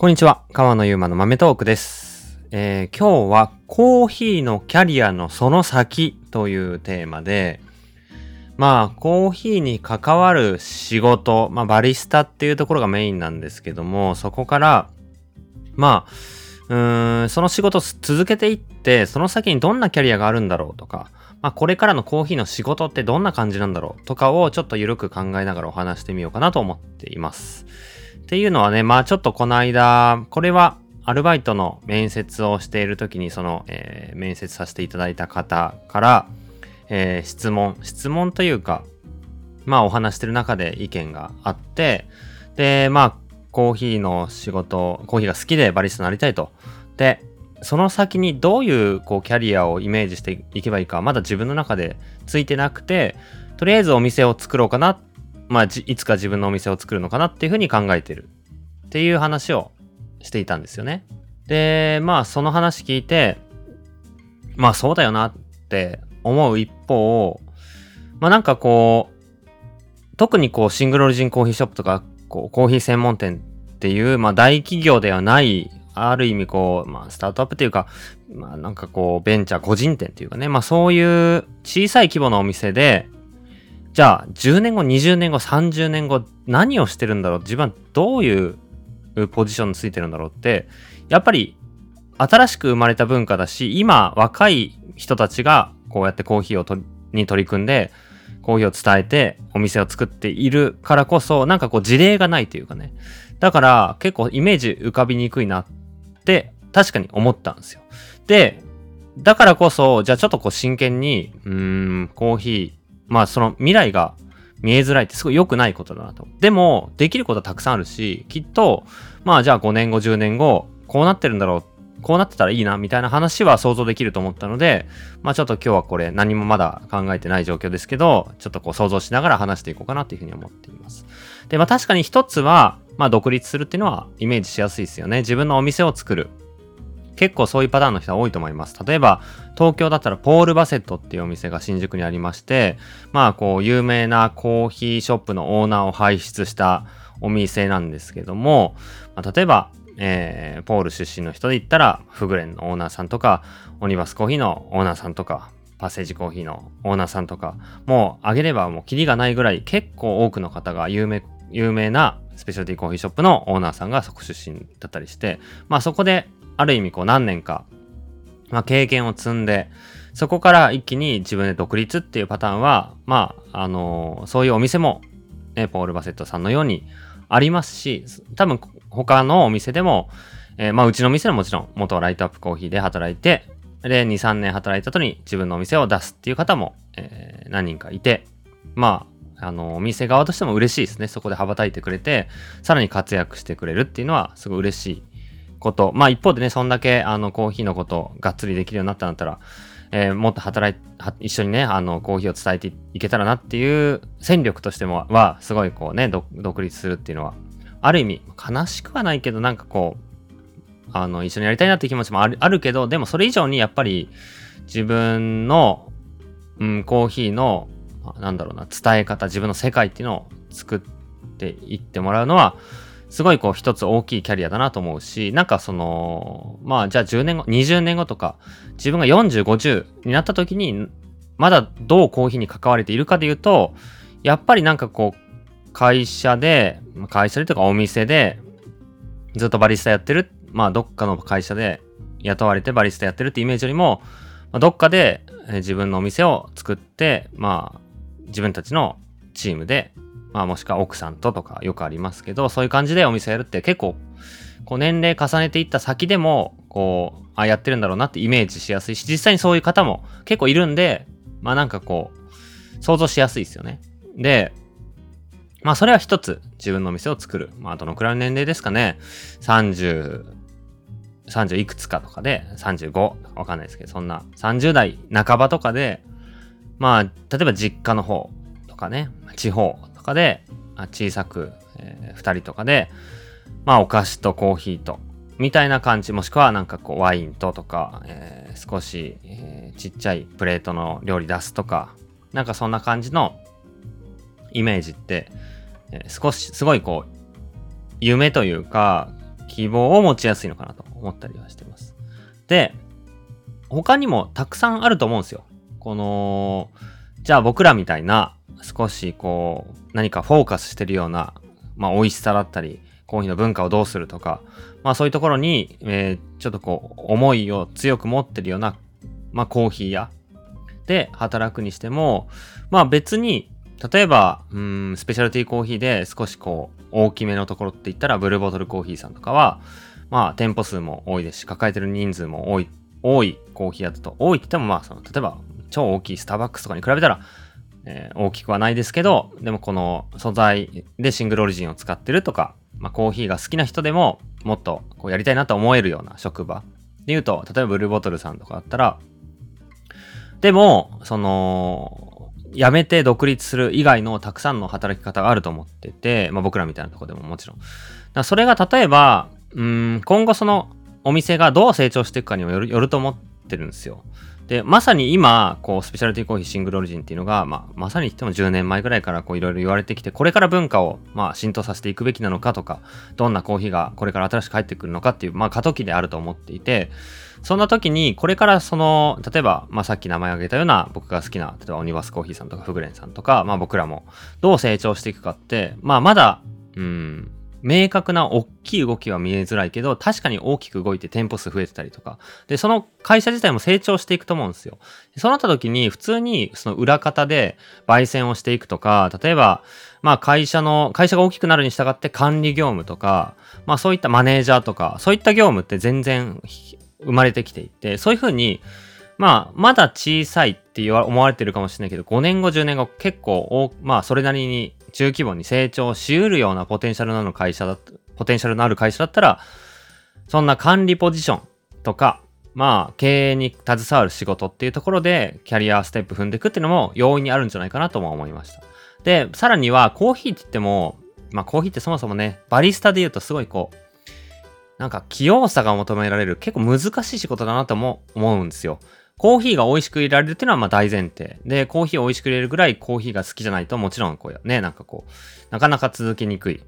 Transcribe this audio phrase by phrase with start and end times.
[0.00, 0.44] こんにちは。
[0.54, 2.40] 川野ゆうまの豆トークです。
[2.52, 7.60] えー今日はコーヒーのキャリアのその先というテーマで、
[8.56, 14.88] まあ、コーヒーに関わる仕事、まあ、バリスタっていうところがメインなんですけども、そこから、
[15.74, 16.12] まあ、
[16.70, 21.10] うーん、その仕事を続けていって、その先にどんなキャリアがあるんだろうとか、
[21.42, 27.66] まあ、これからのコーヒーの仕事ってどんな感じなんだろうとかをちょっと緩く考えながらお話してみようかなと思っています。
[28.22, 36.26] っていうのはね、まあちょっとこの間、これはアルバイトの面接をしている時にその、えー面接させていただいた方から、
[36.88, 38.84] えー質問、質問というか、
[39.64, 42.06] まあお話してる中で意見があって、
[42.56, 43.14] で、まあ
[43.50, 46.52] コーヒーの仕事、コーヒーが好きでバリスタになりたいと。
[46.96, 47.22] で、
[47.62, 53.16] その先にどういうこうキャリアをイメージしていけばいいか、まだ自分の中でついてなくて、
[53.56, 54.98] とりあえずお店を作ろうかな、
[55.50, 58.28] まあいつか自分のお店を作るのかなっていうふうに考えてる
[58.86, 59.72] っていう話を
[60.22, 61.04] していたんですよね。
[61.48, 63.36] で、まあその話聞いて、
[64.54, 65.32] まあそうだよなっ
[65.68, 67.40] て思う一方、
[68.20, 73.42] まあなんかこう、特にこうシングルオリジンコーヒーショップとか、こうコーヒー専門店
[73.74, 77.88] っていう、まあ大企業ではない、ある意味こう、まあスタートアップというか、
[78.32, 83.08] まあなんかこうベンチャー個人店っていうかね、まあそういう小さい規模のお店で、
[83.92, 88.58] じゃあ10年後、20年後、30年後何をしてるんだろう自分はどういう
[89.32, 90.68] ポジションについてるんだろうって、
[91.08, 91.56] やっぱり
[92.18, 96.76] 新しく生まれた文化だし、今若い人たちがこうやってコーヒーをと
[97.12, 97.90] に取り組んで、
[98.42, 102.92] コーヒーを伝えてお店を作っているからこそ、なんかこう事例がないというかね。
[103.40, 105.64] だから結構イメージ浮かびにくいなっ
[106.24, 107.80] て確かに思ったんですよ。
[108.26, 108.62] で、
[109.18, 111.52] だからこそ、じゃあちょっとこう真剣に、うー
[112.02, 112.79] ん、コーヒー、
[113.10, 114.14] まあその未来が
[114.62, 116.26] 見えづらいってすごい良くないことだなと。
[116.40, 118.84] でも、できることはたくさんあるし、きっと、
[119.24, 121.64] まあじゃあ5年後、10年後、こうなってるんだろ
[121.98, 124.86] う、こうなってたらいいな、みたいな話は想像できると思ったので、
[125.22, 131.06] まあちょっと今日はこれ何もまだ考えてない状況ですけど、ちょっとこう想像しながら話していこうかなというふうに思っています。
[131.48, 135.18] で、まあ確かに一つは、まあ独立するっていうのはイメージしやすいですよね。
[135.18, 136.28] 自分のお店を作る。
[137.20, 138.74] 結構そういうパターンの人は多いと思います。
[138.82, 139.20] 例えば、
[139.54, 142.78] 東京だったらポール・バセットっていうお店が新宿にありまして、
[143.12, 146.86] まあこう有名なコーヒーショップのオーナーを輩出した
[147.20, 148.74] お店なんですけども、
[149.16, 153.42] まあ、例えば、えーポール出身の人で言ったら、フグレンのオーナーさんとか、
[153.82, 165.38] オニバスコーヒーのオーナーさんとか、パッセージコーヒーのオーナーさんとか、もうあげればもうキリがないぐらい結構多くの方が有名、有名なスペシャルティーコーヒーショップのオーナーさんがそこ出身だったりして、
[165.68, 166.26] まあそこで
[166.60, 167.64] ある意味こう何年か、
[168.50, 169.70] まあ経験を積んで、
[170.12, 175.00] そこから一気に自分で独立っていうパターンは、まあ、あのそういうお店も、
[175.54, 176.86] ね、ポール・バセットさんのように
[177.28, 178.04] ありますし、
[178.36, 178.60] 多分
[178.90, 180.10] 他のお店でも、
[180.58, 183.44] えーまあうちの店はもちろん元ライトアップコーヒーで働いて、
[183.82, 188.26] で、2、3年働いた後に自分のお店を出すっていう方も、えー何人かいて、
[188.74, 189.06] ま
[189.36, 191.08] あ、あの、お店側としても嬉しいですね。
[191.08, 192.28] そこで羽ばたいてくれて、
[192.62, 195.02] さらに活躍してくれるっていうのはすごい嬉しい
[195.60, 195.92] こと。
[195.94, 199.38] まあ一方でね、そんだけあのコーヒーのことがっつりできるようになったんだったら、
[199.92, 200.90] えーもっと働い
[201.20, 207.34] 一緒にね、あの、コーヒーを伝えていけたらなっていう戦力としてもは、すごいこうね、独立するっていうのは、
[207.80, 214.10] ある意味、悲しくはないけど、なんかこう、あの、一緒にやりたいなっていう気持ちもあるあるけど、でもそれ以上にやっぱり
[214.66, 215.90] 自分の、
[216.58, 217.68] うん、コーヒーの、
[218.18, 220.78] なんだろうな、伝え方、自分の世界っていうのを作っ
[221.38, 222.56] ていってもらうのは、
[223.10, 228.36] すごいこう一つ大きいキャリアだなと思うし、なんかその、まあじゃあ10年後、20年後とか、
[228.74, 230.86] 自分が40、50になった時に、
[231.36, 233.74] まだどうコーヒーに関われているかで言うと、
[234.22, 238.38] やっぱりなんかこう、会社で、会社でとかお店で、
[239.34, 241.82] ずっとバリスタやってる、まあどっかの会社で
[242.20, 244.02] 雇われてバリスタやってるってイメージよりも、
[244.52, 247.80] ま、どっかで自分のお店を作って、まあ
[248.26, 248.98] 自分たちの
[249.34, 249.92] チームで、
[250.32, 253.96] まあもしくは奥さんととかよくありますけど、そういう感じでお店やるって結構、
[254.64, 261.06] こう年齢重ねていった先でも、こう、あ、やってるんだろうなってイメージしやすいし、実際にそういう方も結構いるんで、
[261.40, 263.80] まあなんかこう、想像しやすいですよね。
[264.16, 264.52] で、
[265.62, 267.50] まあそれは一つ自分のお店を作る。
[267.58, 268.98] まあどのくらいの年齢ですかね。
[269.40, 270.24] 30、
[271.28, 276.02] 30いくつかとかで、35わかんないですけど、そんな30代半ばとかで、
[276.78, 277.10] まあ例
[277.42, 278.30] えば実家の方
[278.66, 280.42] とかね、地方とかで、
[280.92, 282.90] 小さく、え2人とかで、
[283.66, 284.98] まあお菓子とコーヒーと、
[285.38, 291.94] みたいな感じ、もしくはなんかこうワインととか、えー少し、えーちっちゃいプレートの料理出すとか、
[292.32, 293.38] なんかそんな感じの
[294.52, 295.30] イメージって、
[295.92, 297.16] え少し、すごいこう、
[298.00, 299.10] 夢というか、
[299.48, 301.94] 希望を持ちやすいのかなと思ったりはしてます。
[302.46, 302.74] で、
[303.68, 305.44] 他にもたくさんあると思うんですよ。
[305.78, 306.70] この、
[307.22, 311.34] じゃあ僕らみたいな少しこう何かフォーカスしてるような、
[311.76, 314.40] まあ美味しさだったり、コーヒーの文化をどうするとか、
[314.82, 318.76] まあそういうところに、えー、ちょっとこう思いを強く持ってるような、
[319.32, 320.10] まあコーヒー屋
[320.86, 322.28] で働くにしても、
[322.70, 323.50] まあ別に、
[323.92, 329.60] 例えば、うん、スペシャルティーコーヒーで少しこう大きめのところって言ったらブルーボトルコーヒーさんとかは、
[330.10, 332.68] まあ店舗数も多いですし、抱えてる人数も多い、
[333.02, 335.38] 多いコーヒー屋だと、多いって言ってもまあその、例えば
[335.70, 337.20] 超大きいスターバックスとかに比べたら、
[337.90, 346.62] えー、大きくはないですけど、でもこの素材でシングルオリジンを使ってるとか、まあ、コーヒーが好きな人でももっとこうやりたいなと思えるような職場
[347.00, 348.98] で言うと、例えばブルーボトルさんとかだったら、
[350.40, 357.58] でも、その、辞めて独立する以外のたくさんの働き方があると思ってて、まあ僕らみたいなとこでももちろん。
[358.12, 360.70] だそれが例えば、うん、今後その
[361.04, 363.14] お店がどう成長していくかにもよるよると思っ
[363.48, 364.02] てるんですよ。
[364.50, 372.80] で、まさに今、こう、スペシャルティコーヒーシングルオリジンっていうのが、まあ、まさに言っても10年前ぐらいからこう、いろいろ言われてきて、これから文化を、まあ、浸透させていくべきなのかとか、
[373.14, 376.90] どんなコーヒーがこれから新しく入ってくるのかっていう、まあ、過渡期であると思っていて、
[377.44, 384.04] そんな時に、これからその、例えば、まあ、さっき名前挙げたような、僕が好きな、例えば、オニバスコーヒーさんとか、フグレンさんとか、まあ、僕らも、
[384.40, 386.42] どう成長していくかって、まあ、まだ、
[386.74, 387.30] うん、
[387.62, 394.78] 明確な大きい動きは見えづらいけど、確かに大きく動いて店舗数増えてたりとか、で、その会社自体も成長していくと思うんですよ。
[395.16, 399.62] そうなった時に、普通にその裏方で焙煎をしていくとか、例えば、
[400.02, 403.34] まあ会社の、会社が大きくなるに従って管理業務とか、
[403.66, 406.40] まあそういったマネージャーとか、そういった業務って全然
[407.04, 408.60] 生まれてきていて、そういうふうに、
[409.20, 417.78] まあ、まだ小さいって思われてるかもしれないけど、5年後、10年後、結構、まあ、それなりに中規模に成長しうるようなポテンシャルのある会社だ
[418.16, 419.40] ポテンシャルのある会社だったら、
[420.28, 421.40] そんな管理ポジション
[421.82, 422.20] とか、
[422.54, 428.62] まあ、経営に携わる仕事っていうところで、キャリアステップ踏んでいくっていうのも容易にあるんじゃないかなとも思いました。
[429.04, 430.98] で、さらには、コーヒーって言っても、
[431.32, 433.76] まあ、コーヒーってそもそもね、バリスタで言うとすごいこう、
[434.80, 438.80] なんか器用さが求められる結構難しい仕事だなとも思うんですよ。
[439.20, 441.38] コーヒーが美味しく入れられるっていうのはまあ大前提。
[441.44, 445.10] で、コーヒーを美味しく入れるぐらいコーヒーが好きじゃないともちろんこうね、なんかこう、
[445.50, 446.62] なかなか続けにくい。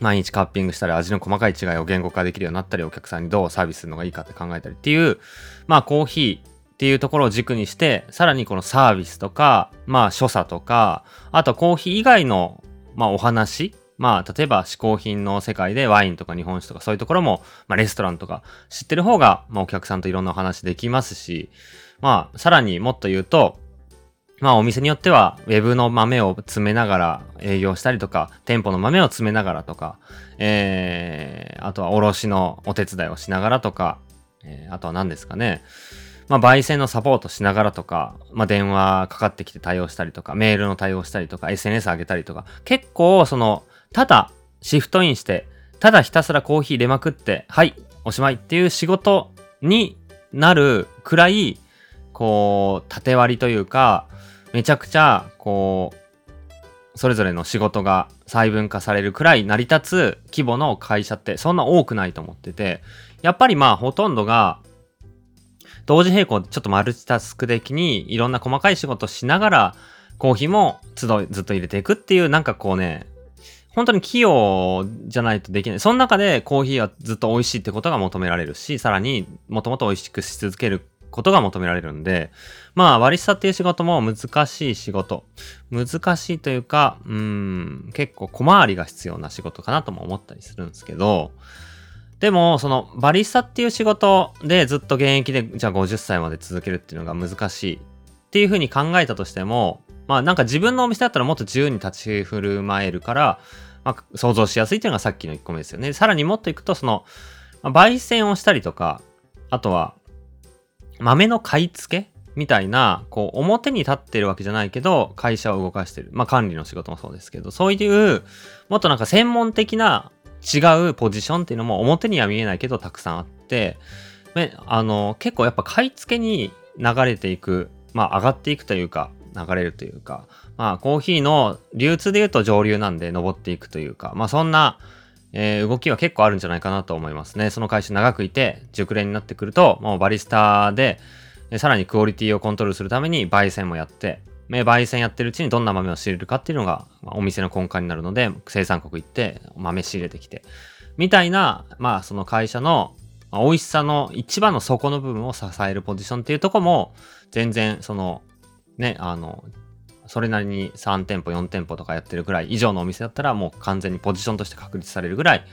[0.00, 5.18] 毎日カッピングしたり味の細かい違いを言語化できるようになったり、お客さんにどうサービスするのがいいかって考えたりっていう、
[5.66, 12.62] まあコーヒーっていうところを軸にして、さらにこのサービスとか、まあ所作とか、あとコーヒー以外の、
[12.96, 21.50] まあお話まあ、例えば嗜好品の世界でワインとか日本酒とかそういうところも、まあ、レストランとか知ってる方が、まあ、お客さんといろんなお話できますし、
[22.00, 23.58] まあ、さらにもっと言うと、
[24.40, 29.98] まあ、お店によっては、ウェブの豆を詰めながら営業したりとか、店舗の豆を詰めながらとか、
[30.38, 33.98] えー、あとは卸のお手伝いをしながらとか、
[34.44, 35.62] えー、あとは何ですかね、
[36.28, 44.30] まあ、焙煎のサポートしながらとか、まあ、電話かかってきて対応したりとか、メールの対応したりとか、SNS 上げたりとか、結構、その、ただ
[44.60, 45.46] シフトインして、
[45.80, 47.74] ただひたすらコーヒー入れまくって、はい、
[48.04, 49.96] おしまいっていう仕事に
[50.32, 51.58] なるくらい、
[52.12, 54.06] こう、縦割りというか、
[54.52, 56.06] めちゃくちゃ、こう、
[56.98, 62.82] それぞれの仕事が細分化されるくらい成り立つ規模の会社ってそんな多くないと思ってて、
[63.22, 64.60] やっぱりまあほとんどが
[65.84, 69.74] 同時並行でちょっとマルチタスク的にいろんな細かい仕事しながら
[70.18, 73.06] コーヒーも都度ずっと入れていくっていうなんかこうね、
[73.76, 75.80] 本当に器用じゃないとできない。
[75.80, 80.80] その中でコーヒーはずっと美味しいってことが求められるし、さらにもともと美味しくし続ける
[81.10, 82.30] ことが求められるんで、
[82.74, 85.24] まあ、割り下っていう仕事も難しい仕事。
[85.70, 91.32] 難しいというか、うん、結構小回りが必要な仕事かなとも思ったりするんですけど、
[92.18, 97.78] でも、そのバリスタっていう仕事でずっと現役で、じゃあ50歳まで続けるっていうのが難しいっ
[98.30, 103.38] ていうふうに考えたとしても、まあなんか自分のお店だったらもっと自由に立ち振る舞えるから、
[103.86, 105.92] まあ、想像しやすいっていうのがさっきの1個目ですよね。
[105.92, 107.04] さらにもっといくと、その、
[107.62, 109.00] まあ、焙煎をしたりとか、
[109.48, 109.94] あとは、
[110.98, 116.10] 豆の買い付けみたいな、こう、表に立ってるわけじゃないけど、会社を動かしてる。
[116.12, 118.24] まあ、管理の仕事もそうですけど、そういう、
[118.68, 120.10] もっとなんか専門的な
[120.42, 120.58] 違
[120.88, 123.78] うポジションっていうのも表には見えないけど、たくさんあって、
[124.66, 130.26] あの、結構やっぱ買い付けに流れていく、まあ、上がっていくというか、流れるというか、
[130.56, 134.78] まあ、コーヒーの流通で言うと上流なんで登っていくというか、まあ、そんな、
[135.32, 137.50] えー、動きは結構あるんじゃないかなと思いますね。
[137.50, 140.98] その会社長くいて、熟練になってくると、もうバリスタで、
[141.58, 150.42] さらにクオリティをコントロールするために焙煎もやって、焙煎やってるうちにどんな豆を仕入れるかっていうのが、まあ、お店の根幹になるので、生産国行って豆仕入れてきて、
[150.96, 152.94] みたいな、まあその会社の
[153.32, 156.94] 美味しさの一番の底の部分を支えるポジションっていうとこも、
[157.30, 158.22] 全然その、
[158.78, 159.44] ね、あの、
[160.06, 165.44] それなりに3店舗、4店舗とかやってるぐらい以上のお店だったらもう完全にポジションとして確立されるぐらい、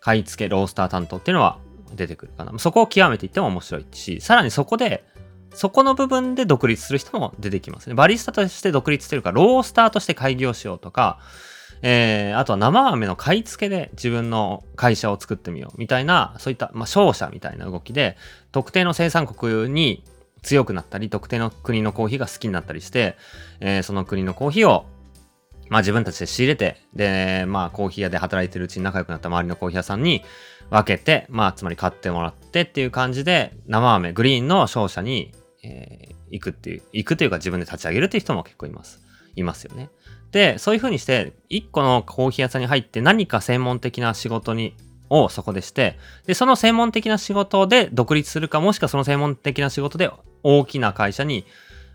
[0.00, 1.58] 買い付け、ロースター担当っていうのは
[1.94, 2.58] 出てくるかな。
[2.58, 5.04] そこを極めていっても面白いし、さらにそこで、
[5.54, 7.94] そこの部分で独立する人も出てきますね。
[7.94, 11.18] バリスタとして独立してるか、ロースターとして開業しようとか、
[11.82, 18.16] えー、あとは生飴の買い付けで自分の会社を作ってみようみたいな、そういった、まあ、商社みたいな動きで、
[18.52, 20.04] 特定の生産国に
[20.42, 23.16] 強くなったり、特定の国のコーヒーが好きになったりして、
[23.60, 24.86] えー、その国のコーヒーを、
[25.68, 30.24] まあ自分たちで仕入れて、で、まあコーヒー屋で働いてるうちに仲良くなった周りのコーヒー屋さんに
[30.70, 39.00] 分けて、まあつまり買ってもらってっていう感じで、生飴、グリーンの商社に、えー、行くっていう、行くというか自分で立ち上げるっていう人も結構います。
[39.36, 39.90] いますよね。
[40.30, 44.74] で、そういう風にして、一個のコーヒー屋さんに入って何か専門的な仕事に
[45.10, 50.10] をそこでして、で、その専門的な仕事で独立するか、もしくはその専門的な仕事で
[50.42, 51.46] 大きな会社に、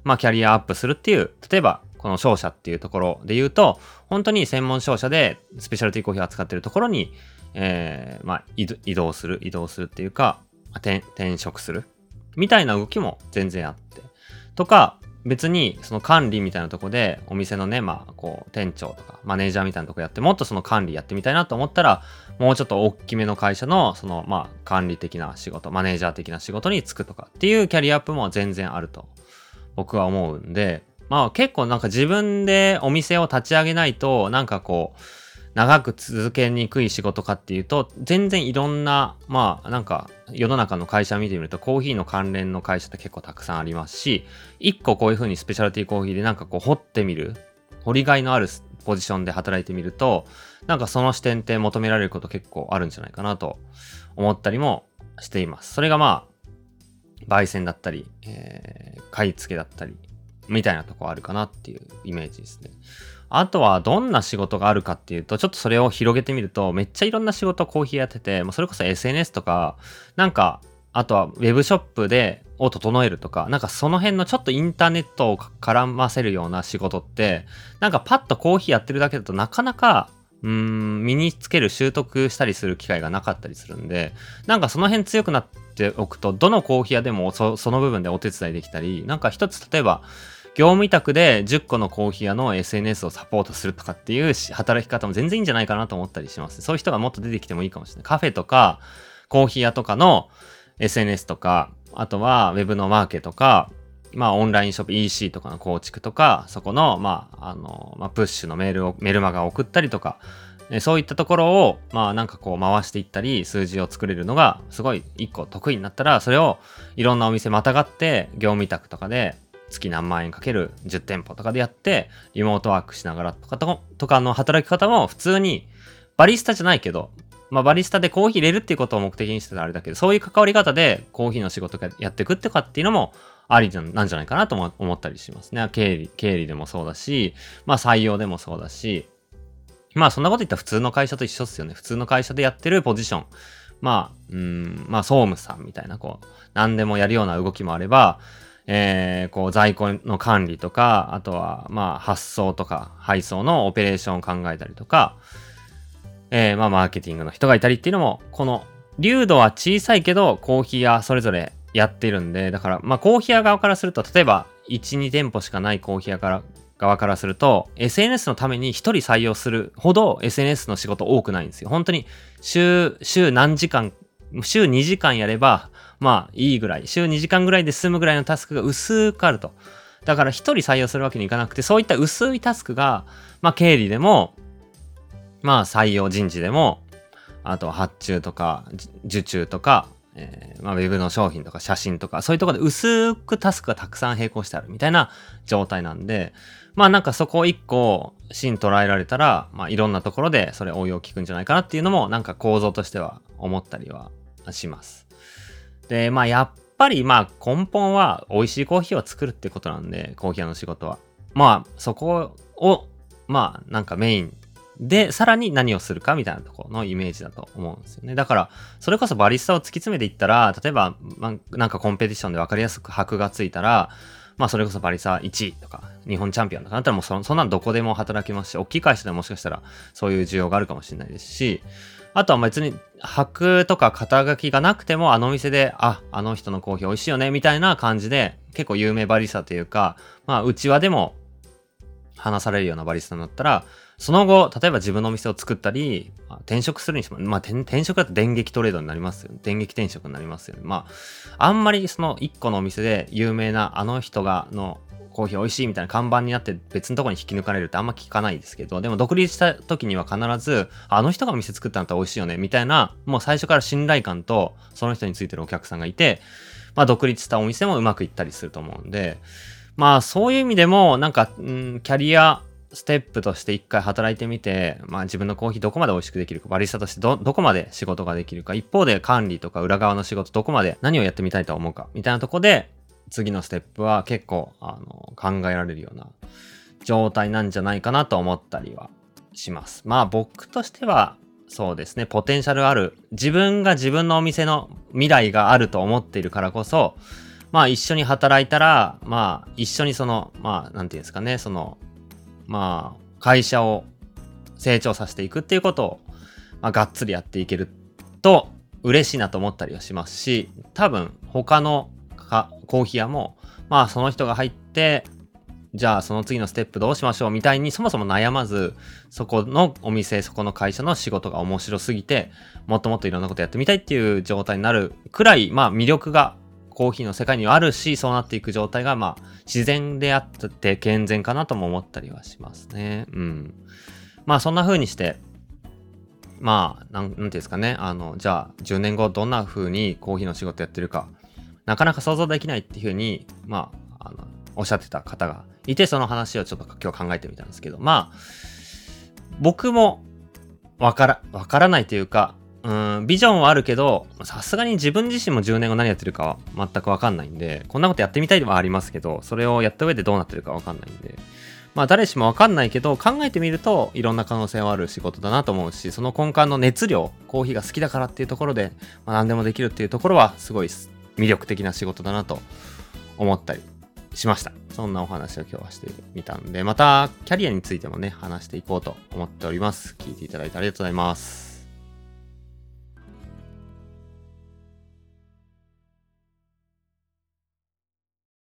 [0.03, 7.13] まあ、キャリアアップするっていう、例えば、この商社っていうところで言うと、本当に専門商社でスペシャルティーコーヒーを扱ってるところに、
[7.53, 10.39] えー、まあ、移動する、移動するっていうか、
[10.75, 11.01] 転
[11.37, 11.85] 職する。
[12.35, 14.01] みたいな動きも全然あって。
[14.55, 22.01] とか、別にその管理みたいなとこでお店のね、まあこう店長とかマネージャーみたいなとこやってもっとその管理やってみたいなと思ったら
[22.39, 29.07] もうちょっと大きめの会社のそのまあ管理的な仕事、マネージャー的な仕事に就くとかっていうキャリアアップも全然あると
[29.75, 35.01] 僕は思うんで、まあ結構なんか自分でお店を立ち上げないとなんかこう
[35.53, 44.25] 長く続けにくい仕事かっていうと、全然いろんな、まあなんか世の中の会社見てみるとコーヒーの関連の会社って結構たくさんありますし、
[44.59, 47.35] 一個こういう風にスペシャルティーコーヒーでなんかこう掘ってみる、
[47.83, 48.47] 掘りがいのある
[48.83, 50.25] ポジションで働いてみると、
[50.67, 53.59] なんかその視点って求められること結構あるんじゃないかなと
[54.15, 54.85] 思ったりも
[55.19, 55.73] しています。
[55.73, 59.95] それがまあ、焙煎だったり、えー、買い付けだったり、
[60.47, 62.71] みたいなとこあるかなっていうイメージですね。
[63.29, 69.77] あとはどんな仕事があるかっていうと、ちょっとそれを広げてみると、めっちゃいろんな仕事コーヒーやってて、もうそれこそ SNS とか、
[70.15, 77.45] なんか、あとはウェブショップで、を整えるとか、なんかその辺のちょっとインターネットを絡ませるような仕事って、
[77.79, 80.09] なんかパッとコーヒーやってるだけだとなかなか、
[80.43, 84.13] うーん、身につける習得したりする機会がなかったりするんで、
[84.45, 85.45] なんかその辺強くなっ
[85.75, 90.03] ておくと、どのコーヒー屋でもその部分でお手伝いできたり、なんか一つ例えば、
[90.55, 96.61] 業務委託で10個のコーヒー屋の SNS をサポートするとかっていう働き方も全然いいんじゃないかなと思ったりします。
[96.61, 98.03] そういう人がもっと出てきてもいいかもしれない。
[98.03, 98.79] カフェとか、
[99.29, 100.29] コーヒー屋とかの
[100.79, 103.71] SNS とか、あとは Web のマーケとか、
[104.15, 110.17] まあオンラインショップ EC とかの構築とか、そこの、まあ、あの、まあ、プッシュのメールを、メルマガを送ったりとか、
[110.79, 116.57] そういったところを、まあなんかこう回していったり、数字を作れるのがすごい一個得意になったら、それを
[116.95, 119.35] いろんなお店またがって業務委託とかで
[119.69, 125.67] 月何万円かける10店舗とかでやって、リモートワークしながらとかとかの働き方も普通に、
[126.15, 127.09] バリスタじゃないけど、
[127.49, 133.13] まあ、バリスタでコーヒー入れるっていうことを目的にしてたらあれだけど、そういう関わり方でコーヒーの仕事やっていくってかっていうのも
[133.47, 135.69] ありなんじゃないかなと思ったりしますね。
[135.71, 137.33] 経理、経理でもそうだし、
[137.65, 139.07] まあ採用でもそうだし、
[139.95, 141.73] まあそんなこと言ったら普通の会社と一緒っすよね。
[141.73, 143.25] 普通の会社でやってるポジション。
[143.81, 148.19] まあ、うん、まあ総務さんみたいな、こう、何でもやるような動きもあれば、
[148.65, 155.17] えー、こう在庫の管理とか、あとはまあ発送とか配送のオペレーションを考えたりとか、
[156.31, 158.65] えー、まあマーケティングの人がいたりっていうのも、この
[158.99, 166.43] 流度は小さいけどコーヒー屋それぞれやってるんで、だからまあコーヒー屋側からすると、例えば1、2店舗しかないコーヒー屋から
[166.77, 171.69] 側からすると、SNS のために1人採用するほど SNS の仕事多くないんですよ。
[171.69, 172.05] 本当に
[172.41, 173.93] 週、週何時間、
[174.41, 179.53] 週2時間やれば、まあいいぐらい、週2時間ぐらいで済むぐらいのタスクが薄くあると。
[180.05, 183.05] だから1人採用するわけにいかなくて、そういった薄いタスクが、
[183.41, 184.35] まあ経理でも、
[185.41, 186.83] まあ採用人事でも、
[187.43, 188.65] あと発注とか
[189.05, 195.09] 受注とか、えー、まあ、ウェブの商品とか写真とか、そういうところで薄くタスクがたくさん並行してあるみたいな
[195.45, 196.33] 状態なんで、
[196.75, 204.11] まあなんかそこを一個芯捉えられたら、まあいろんなところでそれ応用効くんじゃないかなっていうのもなんか構造としては思ったりは
[204.51, 205.07] します。
[205.87, 210.97] で、まあやっぱりまあ根本は美味しいコーヒーを作るってことなんで、コーヒー屋の仕事は。
[211.33, 212.87] まあそこを、
[213.27, 214.37] まあなんかメイン
[214.79, 218.15] で、さらに何をするかみたいなところのイメージだと思うんですよね。
[218.15, 218.49] だから、
[218.79, 223.89] それこそバリスタを突き詰めていったら、例えば、ま、なんかコンペティションで分かりやすく箔がついたら、
[224.37, 229.61] まあそれこそバリスタ1位とか、日本チャンピオンとかだったらもうそそんなんどこでも働けますし、大きい会社でももしかしたら
[229.93, 231.61] そういう需要があるかもしれないですし、
[232.13, 241.15] あとは別に箔とか肩書きがなくてもあの店で、あ、あの人のコーヒー美味しいよね、みたいな感じで結構有名バリスタというか、まあ内輪でも
[242.17, 243.65] 話されるようなバリスタになったら、
[244.03, 249.39] その後、例えば自分のお店を作ったり、あ転職するにしても、まあ転職だと電撃トレードになりますよね。
[249.43, 250.61] 電撃転職になりますよね。
[250.65, 250.87] ま
[251.37, 254.81] あ、あんまりその一個のお店で有名なあの人がの
[255.13, 266.19] コーヒー美味しいみたいな看板になって別のとこに引き抜かれるってあんま聞かないですけど、でも独立した時には必ず、あの人がお店作ったんだったら美味しいよね、みたいな、もう最初から信頼感とその人についてるお客さんがいて、
[266.75, 269.17] まあ独立したお店もうまくいったりすると思うんで、
[269.77, 272.41] まあそういう意味でも、なんか、うん、キャリア
[272.73, 282.69] ステップとして一回働いてみて、まあ自分のコーヒーどこまで美味しくできるか、バリスタとしてど、どこまで仕事ができるか、一方で管理とか裏側の仕事どこまで何をやってみたいと思うか、みたいなとこで、
[283.09, 286.07] 次のステップは結構、あの、考えられるような
[286.83, 288.89] 状態なんじゃないかなと思ったりは
[289.33, 289.83] します。
[289.85, 291.15] まあ僕としては、
[291.47, 296.95] そうですね、ポテンシャルある、自分が自分のお店の未来があると思っているからこそ、
[297.51, 301.77] まあ一緒に働いたら、まあ一緒にその、まあなんていうんですかね、その、
[302.47, 303.85] まあ会社を
[304.55, 305.99] 成長させていくっていうことを、
[306.61, 307.69] まあがっつりやっていける
[308.21, 308.49] と
[308.83, 313.37] 嬉しいなと思ったりはしますし、多分他のかコーヒー屋も、
[313.69, 315.05] まあその人が入って、
[315.73, 318.75] じゃあその次のステップどうしましょうみたいにそもそも悩まず、
[319.09, 322.31] そこのお店、そこの会社の仕事が面白すぎて、
[322.67, 326.35] もっともっといろんなことやってみたいっていう状態になるくらい、まあ魅力が
[326.73, 333.05] コーヒーの世界にはあるし、そうなっていく状態が、まあ自然であって健全かなとも思ったりはしますね。
[333.13, 333.53] うん。
[334.25, 335.17] まあそんな風にして、
[336.43, 337.77] まあ、なん、ていうんですかね。
[337.79, 341.07] あの、じゃあ、10年後どんな風にコーヒーの仕事やってるか、
[341.65, 344.27] なかなか想像できないっていうふうに、まあ、あの、
[344.57, 348.17] おっしゃってた方がいて、その話をちょっと今日考えてみたんですけど、まあ、
[349.39, 350.03] 僕も
[350.79, 361.15] わから、わからないというか、うん、ビジョンはあるけど、さすがに自分自身も10年後何やってるかは全くわかんないんで、こんなことやってみたいではありますけど、それをやった上でどうなってるかわかんないんで、
[361.75, 368.71] まあ誰しもわかんないけど、考えてみるといろんな可能性はある仕事だなと思うし、その根幹の熱量、コーヒーが好きだからっていうところで、
[369.05, 370.67] まあ、何でもできるっていうところはすごい
[371.17, 372.39] 魅力的な仕事だなと
[373.17, 373.61] 思ったり
[374.13, 374.53] しました。
[374.69, 379.95] そんなお話を今日はしてみたんで、またキャリアについてもね、話していこうと思っております。
[379.97, 381.52] 聞いていただいてありがとうございます。